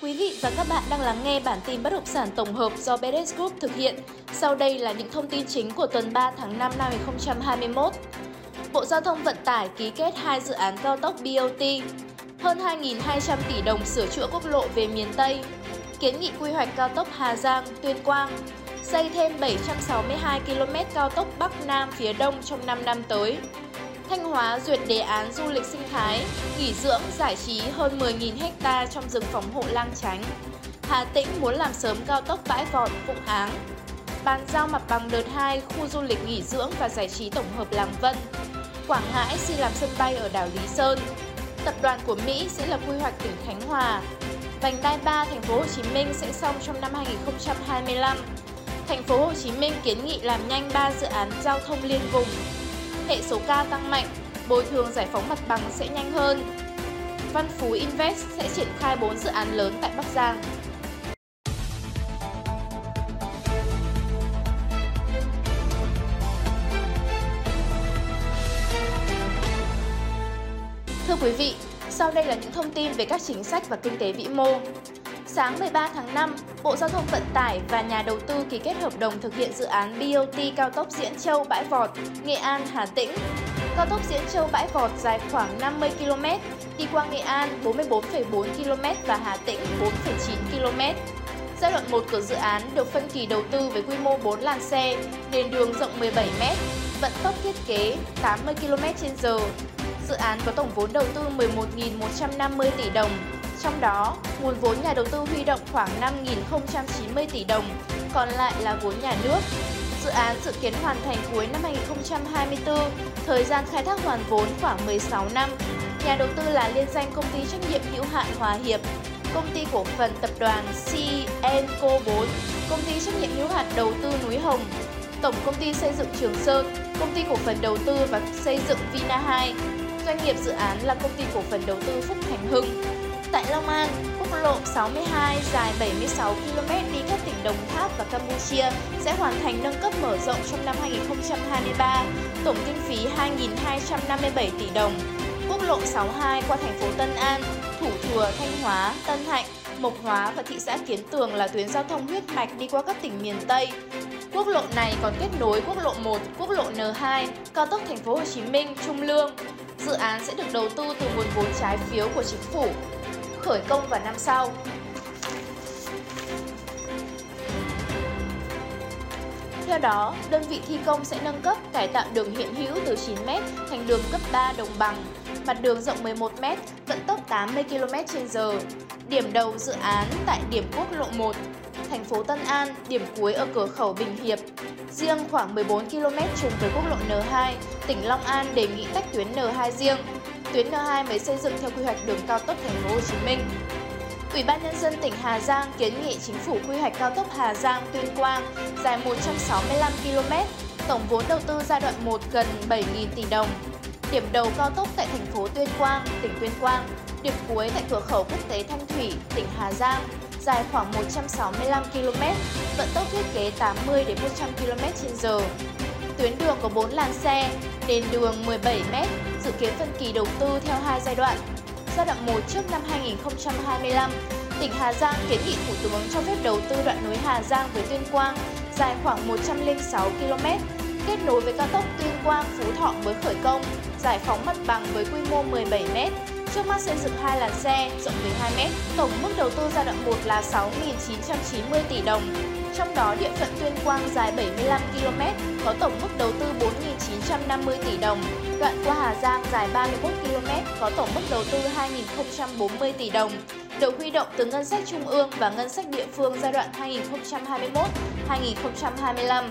[0.00, 2.72] Quý vị và các bạn đang lắng nghe bản tin bất động sản tổng hợp
[2.78, 3.96] do BDS Group thực hiện.
[4.32, 7.92] Sau đây là những thông tin chính của tuần 3 tháng 5 năm 2021.
[8.72, 11.62] Bộ Giao thông Vận tải ký kết hai dự án cao tốc BOT,
[12.40, 15.40] hơn 2.200 tỷ đồng sửa chữa quốc lộ về miền Tây,
[16.00, 18.38] kiến nghị quy hoạch cao tốc Hà Giang, Tuyên Quang,
[18.82, 23.38] xây thêm 762 km cao tốc Bắc Nam phía Đông trong 5 năm tới.
[24.10, 26.24] Thanh Hóa duyệt đề án du lịch sinh thái,
[26.58, 30.22] nghỉ dưỡng, giải trí hơn 10.000 ha trong rừng phòng hộ Lang Chánh.
[30.82, 33.50] Hà Tĩnh muốn làm sớm cao tốc Bãi Vọt, Phụng Áng.
[34.24, 37.44] Bàn giao mặt bằng đợt 2 khu du lịch nghỉ dưỡng và giải trí tổng
[37.56, 38.16] hợp Làng Vân.
[38.88, 40.98] Quảng Ngãi xin làm sân bay ở đảo Lý Sơn.
[41.64, 44.02] Tập đoàn của Mỹ sẽ lập quy hoạch tỉnh Khánh Hòa.
[44.60, 48.18] Vành đai 3 thành phố Hồ Chí Minh sẽ xong trong năm 2025.
[48.88, 52.00] Thành phố Hồ Chí Minh kiến nghị làm nhanh 3 dự án giao thông liên
[52.12, 52.28] vùng
[53.08, 54.06] hệ số ca tăng mạnh,
[54.48, 56.42] bồi thường giải phóng mặt bằng sẽ nhanh hơn.
[57.32, 60.42] Văn Phú Invest sẽ triển khai 4 dự án lớn tại Bắc Giang.
[71.06, 71.54] Thưa quý vị,
[71.90, 74.58] sau đây là những thông tin về các chính sách và kinh tế vĩ mô.
[75.36, 78.74] Sáng 13 tháng 5, Bộ Giao thông Vận tải và nhà đầu tư ký kết
[78.80, 81.90] hợp đồng thực hiện dự án BOT cao tốc Diễn Châu Bãi Vọt,
[82.24, 83.10] Nghệ An, Hà Tĩnh.
[83.76, 86.22] Cao tốc Diễn Châu Bãi Vọt dài khoảng 50 km,
[86.78, 89.90] đi qua Nghệ An 44,4 km và Hà Tĩnh 4,9
[90.52, 90.80] km.
[91.60, 94.40] Giai đoạn 1 của dự án được phân kỳ đầu tư với quy mô 4
[94.40, 94.96] làn xe,
[95.32, 96.42] nền đường rộng 17 m,
[97.00, 99.40] vận tốc thiết kế 80 km/h.
[100.08, 103.10] Dự án có tổng vốn đầu tư 11.150 tỷ đồng,
[103.66, 107.64] trong đó, nguồn vốn nhà đầu tư huy động khoảng 5.090 tỷ đồng,
[108.14, 109.38] còn lại là vốn nhà nước.
[110.04, 112.90] Dự án dự kiến hoàn thành cuối năm 2024,
[113.26, 115.50] thời gian khai thác hoàn vốn khoảng 16 năm.
[116.06, 118.80] Nhà đầu tư là liên danh công ty trách nhiệm hữu hạn Hòa Hiệp,
[119.34, 122.26] công ty cổ phần tập đoàn CNCO 4,
[122.70, 124.60] công ty trách nhiệm hữu hạn đầu tư Núi Hồng,
[125.22, 128.60] Tổng công ty xây dựng Trường Sơn, công ty cổ phần đầu tư và xây
[128.68, 129.54] dựng Vina 2,
[130.06, 132.95] doanh nghiệp dự án là công ty cổ phần đầu tư Phúc Thành Hưng.
[133.32, 133.88] Tại Long An,
[134.18, 138.70] quốc lộ 62 dài 76 km đi các tỉnh Đồng Tháp và Campuchia
[139.00, 142.04] sẽ hoàn thành nâng cấp mở rộng trong năm 2023,
[142.44, 142.96] tổng kinh phí
[143.66, 144.94] 2.257 tỷ đồng.
[145.48, 147.42] Quốc lộ 62 qua thành phố Tân An,
[147.80, 149.44] Thủ Thừa, Thanh Hóa, Tân Hạnh,
[149.78, 152.82] Mộc Hóa và thị xã Kiến Tường là tuyến giao thông huyết mạch đi qua
[152.82, 153.68] các tỉnh miền Tây.
[154.32, 157.96] Quốc lộ này còn kết nối quốc lộ 1, quốc lộ N2, cao tốc thành
[157.96, 159.36] phố Hồ Chí Minh, Trung Lương.
[159.86, 162.68] Dự án sẽ được đầu tư từ nguồn vốn trái phiếu của chính phủ
[163.46, 164.52] khởi công vào năm sau.
[169.66, 172.94] Theo đó, đơn vị thi công sẽ nâng cấp cải tạo đường hiện hữu từ
[172.94, 173.40] 9m
[173.70, 174.96] thành đường cấp 3 đồng bằng,
[175.46, 178.60] mặt đường rộng 11m, vận tốc 80 km/h.
[179.08, 181.36] Điểm đầu dự án tại điểm quốc lộ 1,
[181.90, 184.38] thành phố Tân An, điểm cuối ở cửa khẩu Bình Hiệp.
[184.92, 187.52] Riêng khoảng 14 km trùng với quốc lộ N2,
[187.86, 189.96] tỉnh Long An đề nghị tách tuyến N2 riêng
[190.56, 193.14] tuyến N2 mới xây dựng theo quy hoạch đường cao tốc thành phố Hồ Chí
[193.26, 193.38] Minh.
[194.32, 197.26] Ủy ban nhân dân tỉnh Hà Giang kiến nghị chính phủ quy hoạch cao tốc
[197.36, 198.42] Hà Giang Tuyên Quang
[198.84, 200.34] dài 165 km,
[200.88, 202.82] tổng vốn đầu tư giai đoạn 1 gần 7.000
[203.14, 203.48] tỷ đồng.
[204.12, 206.88] Điểm đầu cao tốc tại thành phố Tuyên Quang, tỉnh Tuyên Quang,
[207.22, 210.02] điểm cuối tại cửa khẩu quốc tế Thanh Thủy, tỉnh Hà Giang,
[210.40, 212.22] dài khoảng 165 km,
[212.78, 215.40] vận tốc thiết kế 80 đến 100 km/h.
[216.18, 217.50] Tuyến đường có 4 làn xe,
[217.88, 218.94] nền đường 17 m,
[219.44, 221.36] dự kiến phân kỳ đầu tư theo hai giai đoạn.
[221.96, 224.10] Giai đoạn 1 trước năm 2025,
[224.60, 227.68] tỉnh Hà Giang kiến nghị Thủ tướng cho phép đầu tư đoạn nối Hà Giang
[227.74, 228.36] với Tuyên Quang
[228.78, 230.46] dài khoảng 106 km,
[231.06, 233.62] kết nối với cao tốc Tuyên Quang Phú Thọ mới khởi công,
[234.02, 236.12] giải phóng mặt bằng với quy mô 17 m,
[236.54, 238.72] trước mắt xây dựng hai làn xe rộng 12 m.
[238.96, 242.22] Tổng mức đầu tư giai đoạn 1 là 6.990 tỷ đồng,
[242.76, 245.20] trong đó địa phận Tuyên Quang dài 75 km
[245.64, 246.46] có tổng mức đầu tư
[247.48, 248.22] 4.950 tỷ đồng,
[248.60, 250.48] đoạn qua Hà Giang dài 31 km
[250.80, 253.32] có tổng mức đầu tư 2.040 tỷ đồng,
[253.80, 256.68] được huy động từ ngân sách trung ương và ngân sách địa phương giai đoạn
[258.28, 259.44] 2021-2025.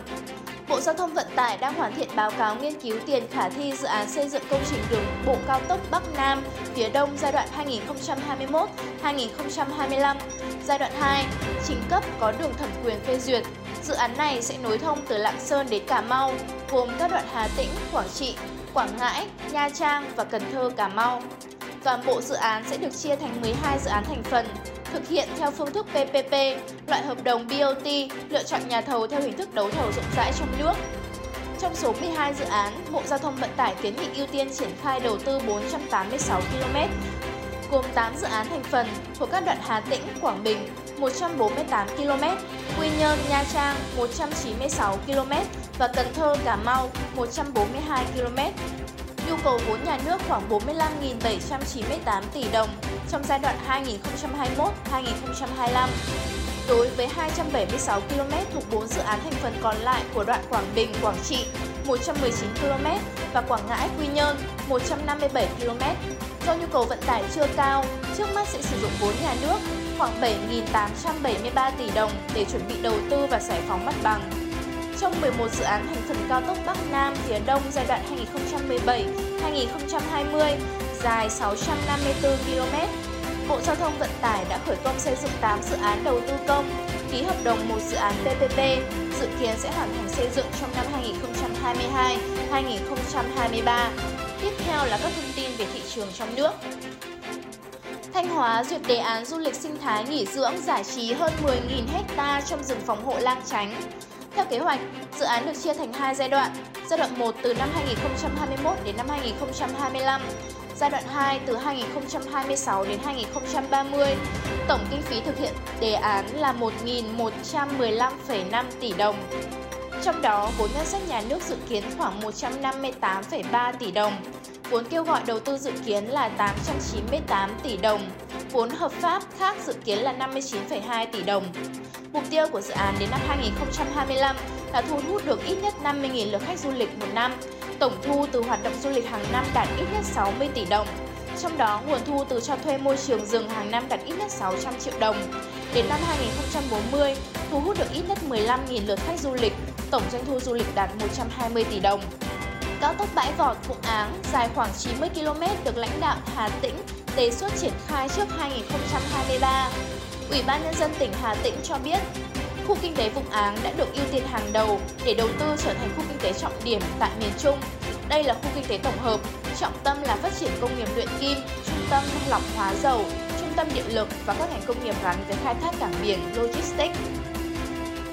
[0.69, 3.73] Bộ Giao thông Vận tải đang hoàn thiện báo cáo nghiên cứu tiền khả thi
[3.73, 7.31] dự án xây dựng công trình đường bộ cao tốc Bắc Nam phía Đông giai
[7.31, 7.47] đoạn
[9.03, 10.15] 2021-2025.
[10.65, 11.25] Giai đoạn 2,
[11.67, 13.44] chính cấp có đường thẩm quyền phê duyệt.
[13.83, 16.33] Dự án này sẽ nối thông từ Lạng Sơn đến Cà Mau,
[16.71, 18.35] gồm các đoạn Hà Tĩnh, Quảng Trị,
[18.73, 21.21] Quảng Ngãi, Nha Trang và Cần Thơ, Cà Mau.
[21.83, 24.45] Toàn bộ dự án sẽ được chia thành 12 dự án thành phần,
[24.93, 26.31] thực hiện theo phương thức PPP,
[26.87, 27.87] loại hợp đồng BOT,
[28.29, 30.73] lựa chọn nhà thầu theo hình thức đấu thầu rộng rãi trong nước.
[31.59, 34.69] Trong số 12 dự án, Bộ Giao thông Vận tải kiến nghị ưu tiên triển
[34.83, 36.77] khai đầu tư 486 km,
[37.71, 38.87] gồm 8 dự án thành phần
[39.19, 40.57] thuộc các đoạn Hà Tĩnh, Quảng Bình
[40.97, 42.23] 148 km,
[42.79, 45.31] Quy Nhơn, Nha Trang 196 km
[45.77, 48.38] và Cần Thơ, Cà Mau 142 km.
[49.30, 52.69] Nhu cầu vốn nhà nước khoảng 45.798 tỷ đồng
[53.10, 53.56] trong giai đoạn
[54.92, 55.89] 2021-2025.
[56.69, 60.66] Đối với 276 km thuộc 4 dự án thành phần còn lại của đoạn Quảng
[60.75, 61.45] Bình, Quảng Trị
[61.86, 62.88] 119 km
[63.33, 64.38] và Quảng Ngãi, Quy Nhơn
[64.68, 65.83] 157 km.
[66.48, 67.86] Do nhu cầu vận tải chưa cao,
[68.18, 69.57] trước mắt sẽ sử dụng vốn nhà nước
[69.98, 74.44] khoảng 7.873 tỷ đồng để chuẩn bị đầu tư và giải phóng mặt bằng.
[75.00, 78.01] Trong 11 dự án thành phần cao tốc Bắc Nam phía Đông giai đoạn
[79.42, 80.57] 2017-2020
[81.03, 82.75] dài 654 km,
[83.50, 86.33] Bộ Giao thông Vận tải đã khởi công xây dựng 8 dự án đầu tư
[86.47, 86.69] công,
[87.12, 88.57] ký hợp đồng một dự án PPP,
[89.19, 90.86] dự kiến sẽ hoàn thành xây dựng trong năm
[92.51, 93.89] 2022-2023.
[94.41, 96.51] Tiếp theo là các thông tin về thị trường trong nước.
[98.13, 101.53] Thanh Hóa duyệt đề án du lịch sinh thái nghỉ dưỡng giải trí hơn 10.000
[101.94, 103.75] hecta trong rừng phòng hộ Lang Chánh.
[104.35, 104.79] Theo kế hoạch,
[105.19, 106.51] dự án được chia thành hai giai đoạn.
[106.89, 110.21] Giai đoạn 1 từ năm 2021 đến năm 2025,
[110.77, 114.15] giai đoạn 2 từ 2026 đến 2030.
[114.67, 119.15] Tổng kinh phí thực hiện đề án là 1.115,5 tỷ đồng.
[120.03, 124.13] Trong đó, vốn ngân sách nhà nước dự kiến khoảng 158,3 tỷ đồng,
[124.69, 128.01] vốn kêu gọi đầu tư dự kiến là 898 tỷ đồng,
[128.55, 131.43] vốn hợp pháp khác dự kiến là 59,2 tỷ đồng.
[132.13, 134.35] Mục tiêu của dự án đến năm 2025
[134.73, 137.33] là thu hút được ít nhất 50.000 lượt khách du lịch một năm,
[137.79, 140.87] tổng thu từ hoạt động du lịch hàng năm đạt ít nhất 60 tỷ đồng.
[141.41, 144.31] Trong đó, nguồn thu từ cho thuê môi trường rừng hàng năm đạt ít nhất
[144.31, 145.15] 600 triệu đồng.
[145.73, 147.15] Đến năm 2040,
[147.51, 149.53] thu hút được ít nhất 15.000 lượt khách du lịch,
[149.91, 152.01] tổng doanh thu du lịch đạt 120 tỷ đồng.
[152.81, 156.75] Cao tốc Bãi Vọt Vũng Áng dài khoảng 90 km được lãnh đạo Hà Tĩnh
[157.15, 159.69] đề xuất triển khai trước 2023.
[160.29, 162.00] Ủy ban Nhân dân tỉnh Hà Tĩnh cho biết,
[162.67, 165.73] khu kinh tế Vũng Áng đã được ưu tiên hàng đầu để đầu tư trở
[165.73, 167.59] thành khu kinh tế trọng điểm tại miền Trung.
[168.09, 169.19] Đây là khu kinh tế tổng hợp,
[169.59, 173.06] trọng tâm là phát triển công nghiệp luyện kim, trung tâm lọc hóa dầu,
[173.39, 176.19] trung tâm điện lực và các ngành công nghiệp gắn với khai thác cảng biển,
[176.35, 177.00] logistics.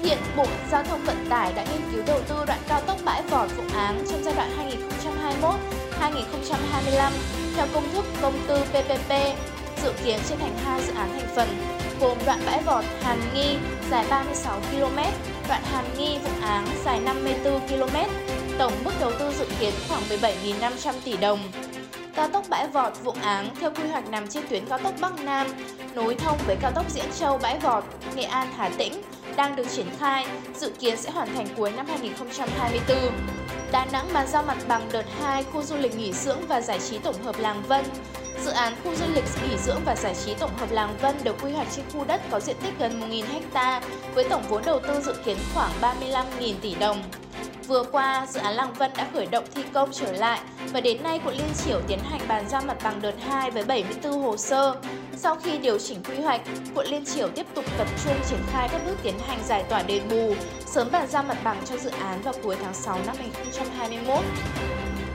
[0.03, 3.21] Hiện Bộ Giao thông Vận tải đã nghiên cứu đầu tư đoạn cao tốc Bãi
[3.21, 4.71] vòi Vũng Áng trong giai đoạn
[5.99, 9.11] 2021-2025 theo công thức công tư PPP,
[9.83, 11.47] dự kiến trên thành hai dự án thành phần
[11.99, 13.55] gồm đoạn bãi vọt Hàn Nghi
[13.91, 14.97] dài 36 km,
[15.47, 17.95] đoạn Hàn Nghi Vũng Áng dài 54 km,
[18.57, 21.39] tổng mức đầu tư dự kiến khoảng 17.500 tỷ đồng.
[22.15, 25.23] Cao tốc Bãi Vọt Vũng Áng theo quy hoạch nằm trên tuyến cao tốc Bắc
[25.23, 25.47] Nam,
[25.95, 27.83] nối thông với cao tốc Diễn Châu Bãi Vọt,
[28.15, 28.93] Nghệ An Hà Tĩnh
[29.35, 32.97] đang được triển khai, dự kiến sẽ hoàn thành cuối năm 2024.
[33.73, 36.79] Đà Nẵng bàn giao mặt bằng đợt 2 khu du lịch nghỉ dưỡng và giải
[36.79, 37.85] trí tổng hợp Làng Vân.
[38.45, 41.35] Dự án khu du lịch nghỉ dưỡng và giải trí tổng hợp Làng Vân được
[41.41, 43.23] quy hoạch trên khu đất có diện tích gần 1.000
[43.53, 43.81] ha
[44.15, 47.03] với tổng vốn đầu tư dự kiến khoảng 35.000 tỷ đồng.
[47.67, 50.39] Vừa qua, dự án Làng Vân đã khởi động thi công trở lại
[50.73, 53.63] và đến nay quận Liên Triểu tiến hành bàn giao mặt bằng đợt 2 với
[53.63, 54.75] 74 hồ sơ.
[55.17, 56.41] Sau khi điều chỉnh quy hoạch,
[56.75, 59.83] quận Liên Triểu tiếp tục tập trung triển khai các bước tiến hành giải tỏa
[59.83, 63.15] đền bù, sớm bàn giao mặt bằng cho dự án vào cuối tháng 6 năm
[63.17, 64.23] 2021.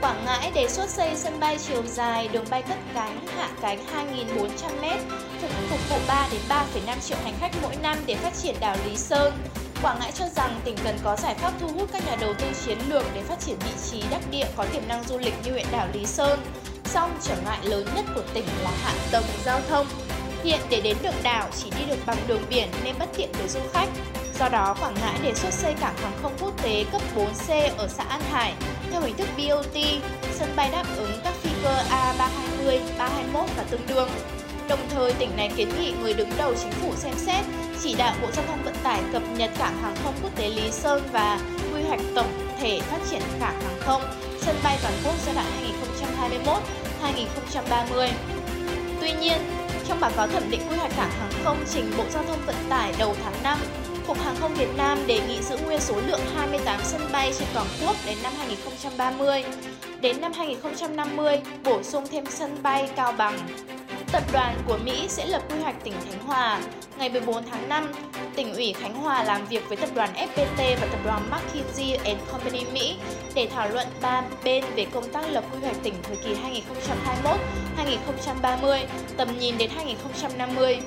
[0.01, 3.79] Quảng Ngãi đề xuất xây sân bay chiều dài, đường bay cất cánh, hạ cánh
[4.15, 4.97] 2.400m,
[5.41, 8.75] phục, phục vụ 3 đến 3,5 triệu hành khách mỗi năm để phát triển đảo
[8.85, 9.33] Lý Sơn.
[9.81, 12.47] Quảng Ngãi cho rằng tỉnh cần có giải pháp thu hút các nhà đầu tư
[12.65, 15.51] chiến lược để phát triển vị trí đắc địa có tiềm năng du lịch như
[15.51, 16.39] huyện đảo Lý Sơn.
[16.93, 19.87] Song trở ngại lớn nhất của tỉnh là hạ tầng giao thông.
[20.43, 23.47] Hiện để đến được đảo chỉ đi được bằng đường biển nên bất tiện với
[23.47, 23.89] du khách.
[24.39, 27.87] Do đó, Quảng Ngãi đề xuất xây cảng hàng không quốc tế cấp 4C ở
[27.87, 28.53] xã An Hải
[28.91, 29.77] theo hình thức BOT,
[30.31, 34.09] sân bay đáp ứng các phi cơ A320, 321 và tương đương.
[34.69, 37.45] Đồng thời, tỉnh này kiến nghị người đứng đầu chính phủ xem xét
[37.83, 40.71] chỉ đạo Bộ Giao thông Vận tải cập nhật cảng hàng không quốc tế Lý
[40.71, 41.39] Sơn và
[41.73, 44.01] quy hoạch tổng thể phát triển cảng hàng không,
[44.49, 45.47] sân bay toàn quốc giai đoạn
[47.01, 48.09] 2021-2030.
[49.01, 49.37] Tuy nhiên,
[49.87, 52.55] trong báo cáo thẩm định quy hoạch cảng hàng không trình Bộ Giao thông Vận
[52.69, 53.59] tải đầu tháng 5,
[54.07, 57.47] Cục Hàng không Việt Nam đề nghị giữ nguyên số lượng 28 sân bay trên
[57.53, 59.43] toàn quốc đến năm 2030.
[60.01, 63.39] Đến năm 2050, bổ sung thêm sân bay Cao Bằng.
[64.11, 66.61] Tập đoàn của Mỹ sẽ lập quy hoạch tỉnh Khánh Hòa.
[66.97, 67.91] Ngày 14 tháng 5,
[68.35, 71.97] tỉnh ủy Khánh Hòa làm việc với tập đoàn FPT và tập đoàn McKinsey
[72.31, 72.95] Company Mỹ
[73.35, 76.35] để thảo luận ba bên về công tác lập quy hoạch tỉnh thời kỳ
[77.77, 78.85] 2021-2030,
[79.17, 80.79] tầm nhìn đến 2050.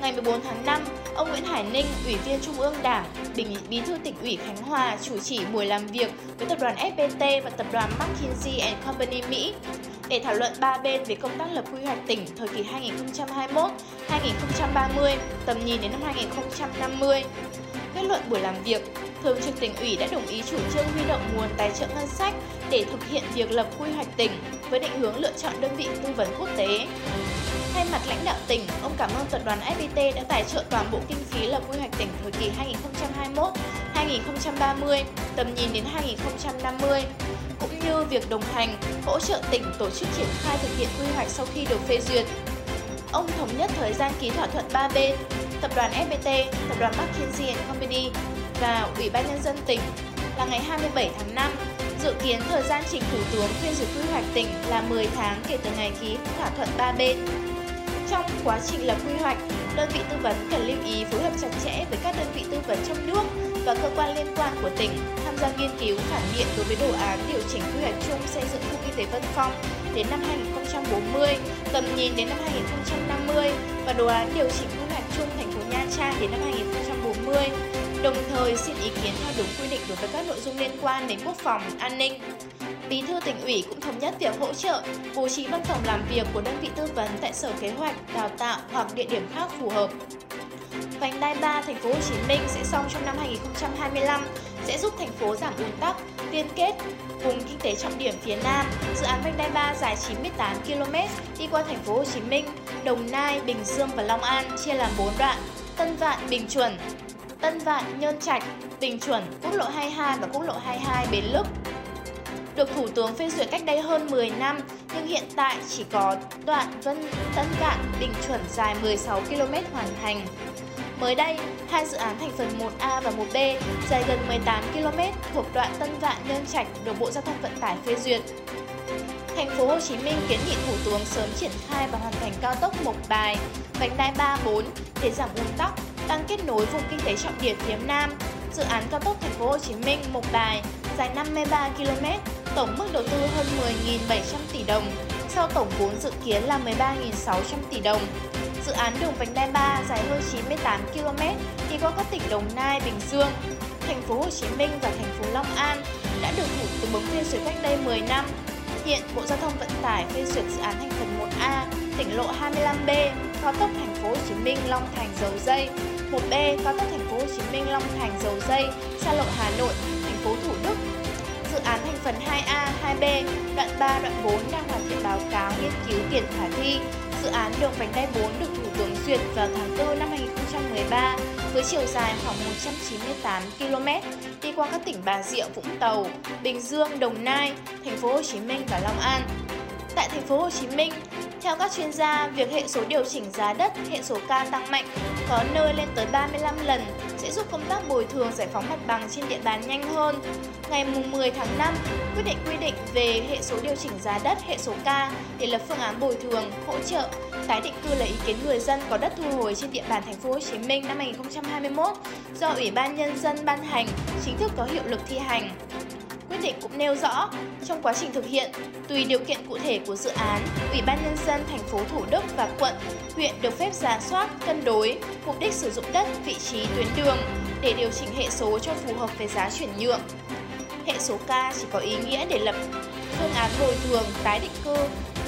[0.00, 0.82] Ngày 14 tháng 5,
[1.14, 3.04] ông Nguyễn Hải Ninh, Ủy viên Trung ương Đảng,
[3.36, 6.76] Bình Bí thư tỉnh ủy Khánh Hòa chủ trì buổi làm việc với tập đoàn
[6.76, 9.54] FPT và tập đoàn McKinsey Company Mỹ
[10.12, 12.64] để thảo luận ba bên về công tác lập quy hoạch tỉnh thời kỳ
[14.08, 15.16] 2021-2030,
[15.46, 17.24] tầm nhìn đến năm 2050.
[17.94, 18.82] Kết luận buổi làm việc,
[19.22, 22.06] Thường trực tỉnh ủy đã đồng ý chủ trương huy động nguồn tài trợ ngân
[22.06, 22.34] sách
[22.70, 24.30] để thực hiện việc lập quy hoạch tỉnh
[24.70, 26.86] với định hướng lựa chọn đơn vị tư vấn quốc tế.
[27.74, 30.86] Thay mặt lãnh đạo tỉnh, ông cảm ơn tập đoàn FPT đã tài trợ toàn
[30.92, 32.50] bộ kinh phí lập quy hoạch tỉnh thời kỳ
[34.08, 35.04] 2021-2030,
[35.36, 37.02] tầm nhìn đến 2050,
[37.60, 41.06] cũng như việc đồng hành, hỗ trợ tỉnh tổ chức triển khai thực hiện quy
[41.14, 42.26] hoạch sau khi được phê duyệt.
[43.12, 45.16] Ông thống nhất thời gian ký thỏa thuận 3 bên,
[45.60, 48.10] tập đoàn FPT, tập đoàn McKinsey Company
[48.60, 49.80] và Ủy ban Nhân dân tỉnh
[50.38, 51.52] là ngày 27 tháng 5.
[52.02, 55.42] Dự kiến thời gian trình Thủ tướng phê duyệt quy hoạch tỉnh là 10 tháng
[55.48, 57.16] kể từ ngày ký thỏa thuận 3 bên.
[58.10, 59.38] Trong quá trình lập quy hoạch,
[59.76, 62.44] đơn vị tư vấn cần lưu ý phối hợp chặt chẽ với các đơn vị
[62.50, 64.90] tư vấn trong nước và cơ quan liên quan của tỉnh
[65.24, 68.20] tham gia nghiên cứu phản biện đối với đồ án điều chỉnh quy hoạch chung
[68.26, 69.52] xây dựng khu kinh tế Vân Phong
[69.94, 71.28] đến năm 2040,
[71.72, 73.50] tầm nhìn đến năm 2050
[73.86, 77.36] và đồ án điều chỉnh quy hoạch chung thành phố Nha Trang đến năm 2040
[78.02, 80.70] đồng thời xin ý kiến theo đúng quy định đối với các nội dung liên
[80.82, 82.20] quan đến quốc phòng, an ninh.
[82.88, 84.82] Bí thư tỉnh ủy cũng thống nhất việc hỗ trợ
[85.14, 87.94] bố trí văn phòng làm việc của đơn vị tư vấn tại Sở Kế hoạch,
[88.14, 89.90] Đào tạo hoặc địa điểm khác phù hợp.
[91.02, 94.26] Vành đai 3 thành phố Hồ Chí Minh sẽ xong trong năm 2025
[94.64, 95.96] sẽ giúp thành phố giảm ùn tắc,
[96.32, 96.72] liên kết
[97.24, 98.66] vùng kinh tế trọng điểm phía Nam.
[98.96, 100.92] Dự án vành đai 3 dài 98 km
[101.38, 102.46] đi qua thành phố Hồ Chí Minh,
[102.84, 105.38] Đồng Nai, Bình Dương và Long An chia làm 4 đoạn:
[105.76, 106.76] Tân Vạn, Bình Chuẩn,
[107.40, 108.42] Tân Vạn, Nhơn Trạch,
[108.80, 111.46] Bình Chuẩn, quốc lộ 22 và quốc lộ 22 Bến Lức.
[112.56, 114.60] Được Thủ tướng phê duyệt cách đây hơn 10 năm,
[114.94, 119.88] nhưng hiện tại chỉ có đoạn Vân Tân Vạn, Bình Chuẩn dài 16 km hoàn
[120.02, 120.26] thành.
[121.00, 121.36] Mới đây,
[121.70, 123.58] hai dự án thành phần 1A và 1B
[123.90, 124.98] dài gần 18 km
[125.34, 128.20] thuộc đoạn Tân Vạn Nhơn Trạch được Bộ Giao thông Vận tải phê duyệt.
[129.36, 132.32] Thành phố Hồ Chí Minh kiến nghị Thủ tướng sớm triển khai và hoàn thành
[132.40, 133.36] cao tốc Mộc Bài,
[133.80, 134.64] vành đai 3 4
[135.02, 135.72] để giảm ùn tắc,
[136.08, 138.10] tăng kết nối vùng kinh tế trọng điểm phía Nam.
[138.54, 140.62] Dự án cao tốc Thành phố Hồ Chí Minh Mộc Bài
[140.98, 142.06] dài 53 km,
[142.54, 143.46] tổng mức đầu tư hơn
[144.08, 144.20] 10.700
[144.52, 144.84] tỷ đồng,
[145.28, 148.00] sau tổng vốn dự kiến là 13.600 tỷ đồng.
[148.66, 151.22] Dự án đường vành đai 3 dài hơn 98 km
[151.70, 153.28] đi qua các tỉnh Đồng Nai, Bình Dương,
[153.86, 155.82] Thành phố Hồ Chí Minh và thành phố Long An
[156.22, 158.24] đã được Thủ tướng phê duyệt cách đây 10 năm.
[158.84, 161.64] Hiện Bộ Giao thông Vận tải phê duyệt dự án thành phần 1A,
[161.98, 163.10] tỉnh lộ 25B,
[163.42, 165.68] cao tốc Thành phố Hồ Chí Minh Long Thành Dầu Dây
[166.12, 168.64] 1B cao tốc thành phố Hồ Chí Minh Long Thành Dầu Dây,
[169.00, 169.72] xa lộ Hà Nội,
[170.04, 170.76] thành phố Thủ Đức.
[171.52, 173.24] Dự án thành phần 2A, 2B,
[173.56, 176.78] đoạn 3, đoạn 4 đang hoàn thiện báo cáo nghiên cứu tiền khả thi.
[177.22, 181.16] Dự án đường vành đai 4 được Thủ tướng duyệt vào tháng 4 năm 2013
[181.54, 183.86] với chiều dài khoảng 198 km
[184.42, 186.06] đi qua các tỉnh Bà Rịa, Vũng Tàu,
[186.42, 187.52] Bình Dương, Đồng Nai,
[187.84, 189.22] thành phố Hồ Chí Minh và Long An.
[189.94, 190.92] Tại thành phố Hồ Chí Minh,
[191.42, 194.70] theo các chuyên gia, việc hệ số điều chỉnh giá đất, hệ số K tăng
[194.70, 194.86] mạnh,
[195.32, 196.80] có nơi lên tới 35 lần
[197.18, 200.22] sẽ giúp công tác bồi thường giải phóng mặt bằng trên địa bàn nhanh hơn.
[200.70, 201.74] Ngày 10 tháng 5,
[202.14, 204.86] quyết định quy định về hệ số điều chỉnh giá đất, hệ số K
[205.38, 207.08] để lập phương án bồi thường, hỗ trợ,
[207.46, 210.02] tái định cư lấy ý kiến người dân có đất thu hồi trên địa bàn
[210.06, 211.86] thành phố Hồ Chí Minh năm 2021
[212.40, 213.86] do Ủy ban nhân dân ban hành,
[214.24, 215.50] chính thức có hiệu lực thi hành.
[216.32, 217.30] Quyết định cũng nêu rõ,
[217.64, 218.50] trong quá trình thực hiện,
[218.88, 222.04] tùy điều kiện cụ thể của dự án, Ủy ban nhân dân thành phố Thủ
[222.10, 222.74] Đức và quận,
[223.14, 226.86] huyện được phép giả soát, cân đối mục đích sử dụng đất, vị trí tuyến
[226.96, 227.16] đường
[227.62, 230.00] để điều chỉnh hệ số cho phù hợp với giá chuyển nhượng.
[230.86, 232.54] Hệ số K chỉ có ý nghĩa để lập
[233.18, 234.76] phương án bồi thường, tái định cư,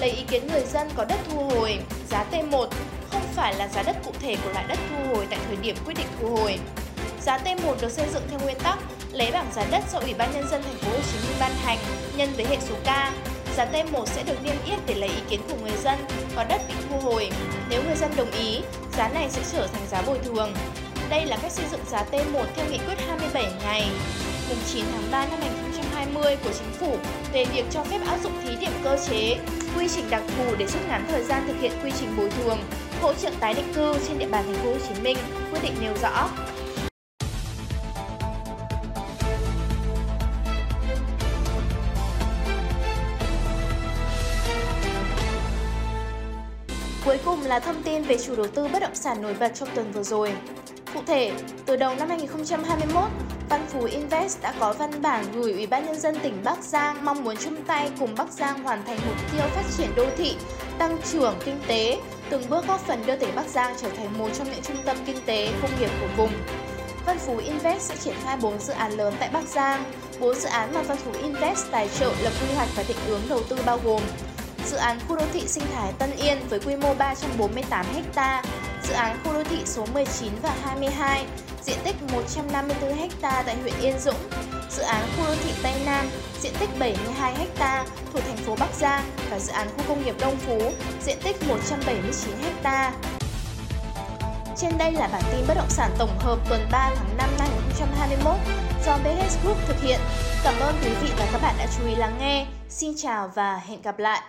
[0.01, 2.67] lấy ý kiến người dân có đất thu hồi, giá T1
[3.11, 5.77] không phải là giá đất cụ thể của loại đất thu hồi tại thời điểm
[5.87, 6.59] quyết định thu hồi.
[7.23, 8.79] Giá T1 được xây dựng theo nguyên tắc
[9.15, 11.53] lấy bảng giá đất do Ủy ban nhân dân thành phố Hồ Chí Minh ban
[11.55, 11.79] hành
[12.17, 12.89] nhân với hệ số K.
[13.57, 15.99] Giá T1 sẽ được niêm yết để lấy ý kiến của người dân
[16.37, 17.31] có đất bị thu hồi.
[17.71, 18.61] Nếu người dân đồng ý,
[18.97, 20.55] giá này sẽ trở thành giá bồi thường.
[21.11, 23.91] Đây là cách xây dựng giá T1 theo nghị quyết 27 ngày
[24.49, 26.97] mùng 9 tháng 3 năm 2020 của Chính phủ
[27.33, 29.37] về việc cho phép áp dụng thí điểm cơ chế,
[29.77, 32.59] quy trình đặc thù để rút ngắn thời gian thực hiện quy trình bồi thường,
[33.01, 35.17] hỗ trợ tái định cư trên địa bàn thành phố Hồ Chí Minh,
[35.53, 36.29] quyết định nêu rõ.
[47.55, 50.03] Là thông tin về chủ đầu tư bất động sản nổi bật trong tuần vừa
[50.03, 50.33] rồi.
[50.95, 51.33] Cụ thể,
[51.67, 53.05] từ đầu năm 2021,
[53.49, 57.05] Văn Phú Invest đã có văn bản gửi Ủy ban Nhân dân tỉnh Bắc Giang
[57.05, 60.37] mong muốn chung tay cùng Bắc Giang hoàn thành mục tiêu phát triển đô thị,
[60.79, 61.99] tăng trưởng kinh tế,
[62.31, 64.97] từng bước góp phần đưa tỉnh Bắc Giang trở thành một trong những trung tâm
[65.07, 66.33] kinh tế, công nghiệp của vùng.
[67.07, 69.85] Văn Phú Invest sẽ triển khai 4 dự án lớn tại Bắc Giang.
[70.21, 73.21] 4 dự án mà Văn Phú Invest tài trợ lập quy hoạch và định hướng
[73.29, 74.01] đầu tư bao gồm
[74.67, 78.43] dự án khu đô thị sinh thái Tân Yên với quy mô 348 ha,
[78.83, 81.27] dự án khu đô thị số 19 và 22,
[81.63, 84.31] diện tích 154 ha tại huyện Yên Dũng,
[84.71, 86.07] dự án khu đô thị Tây Nam,
[86.41, 90.15] diện tích 72 ha thuộc thành phố Bắc Giang và dự án khu công nghiệp
[90.21, 90.73] Đông Phú,
[91.05, 92.93] diện tích 179 ha.
[94.57, 97.49] Trên đây là bản tin bất động sản tổng hợp tuần 3 tháng 5 năm
[97.59, 98.35] 2021
[98.87, 100.01] do BH Group thực hiện.
[100.45, 102.47] Cảm ơn quý vị và các bạn đã chú ý lắng nghe.
[102.69, 104.23] Xin chào và hẹn gặp lại!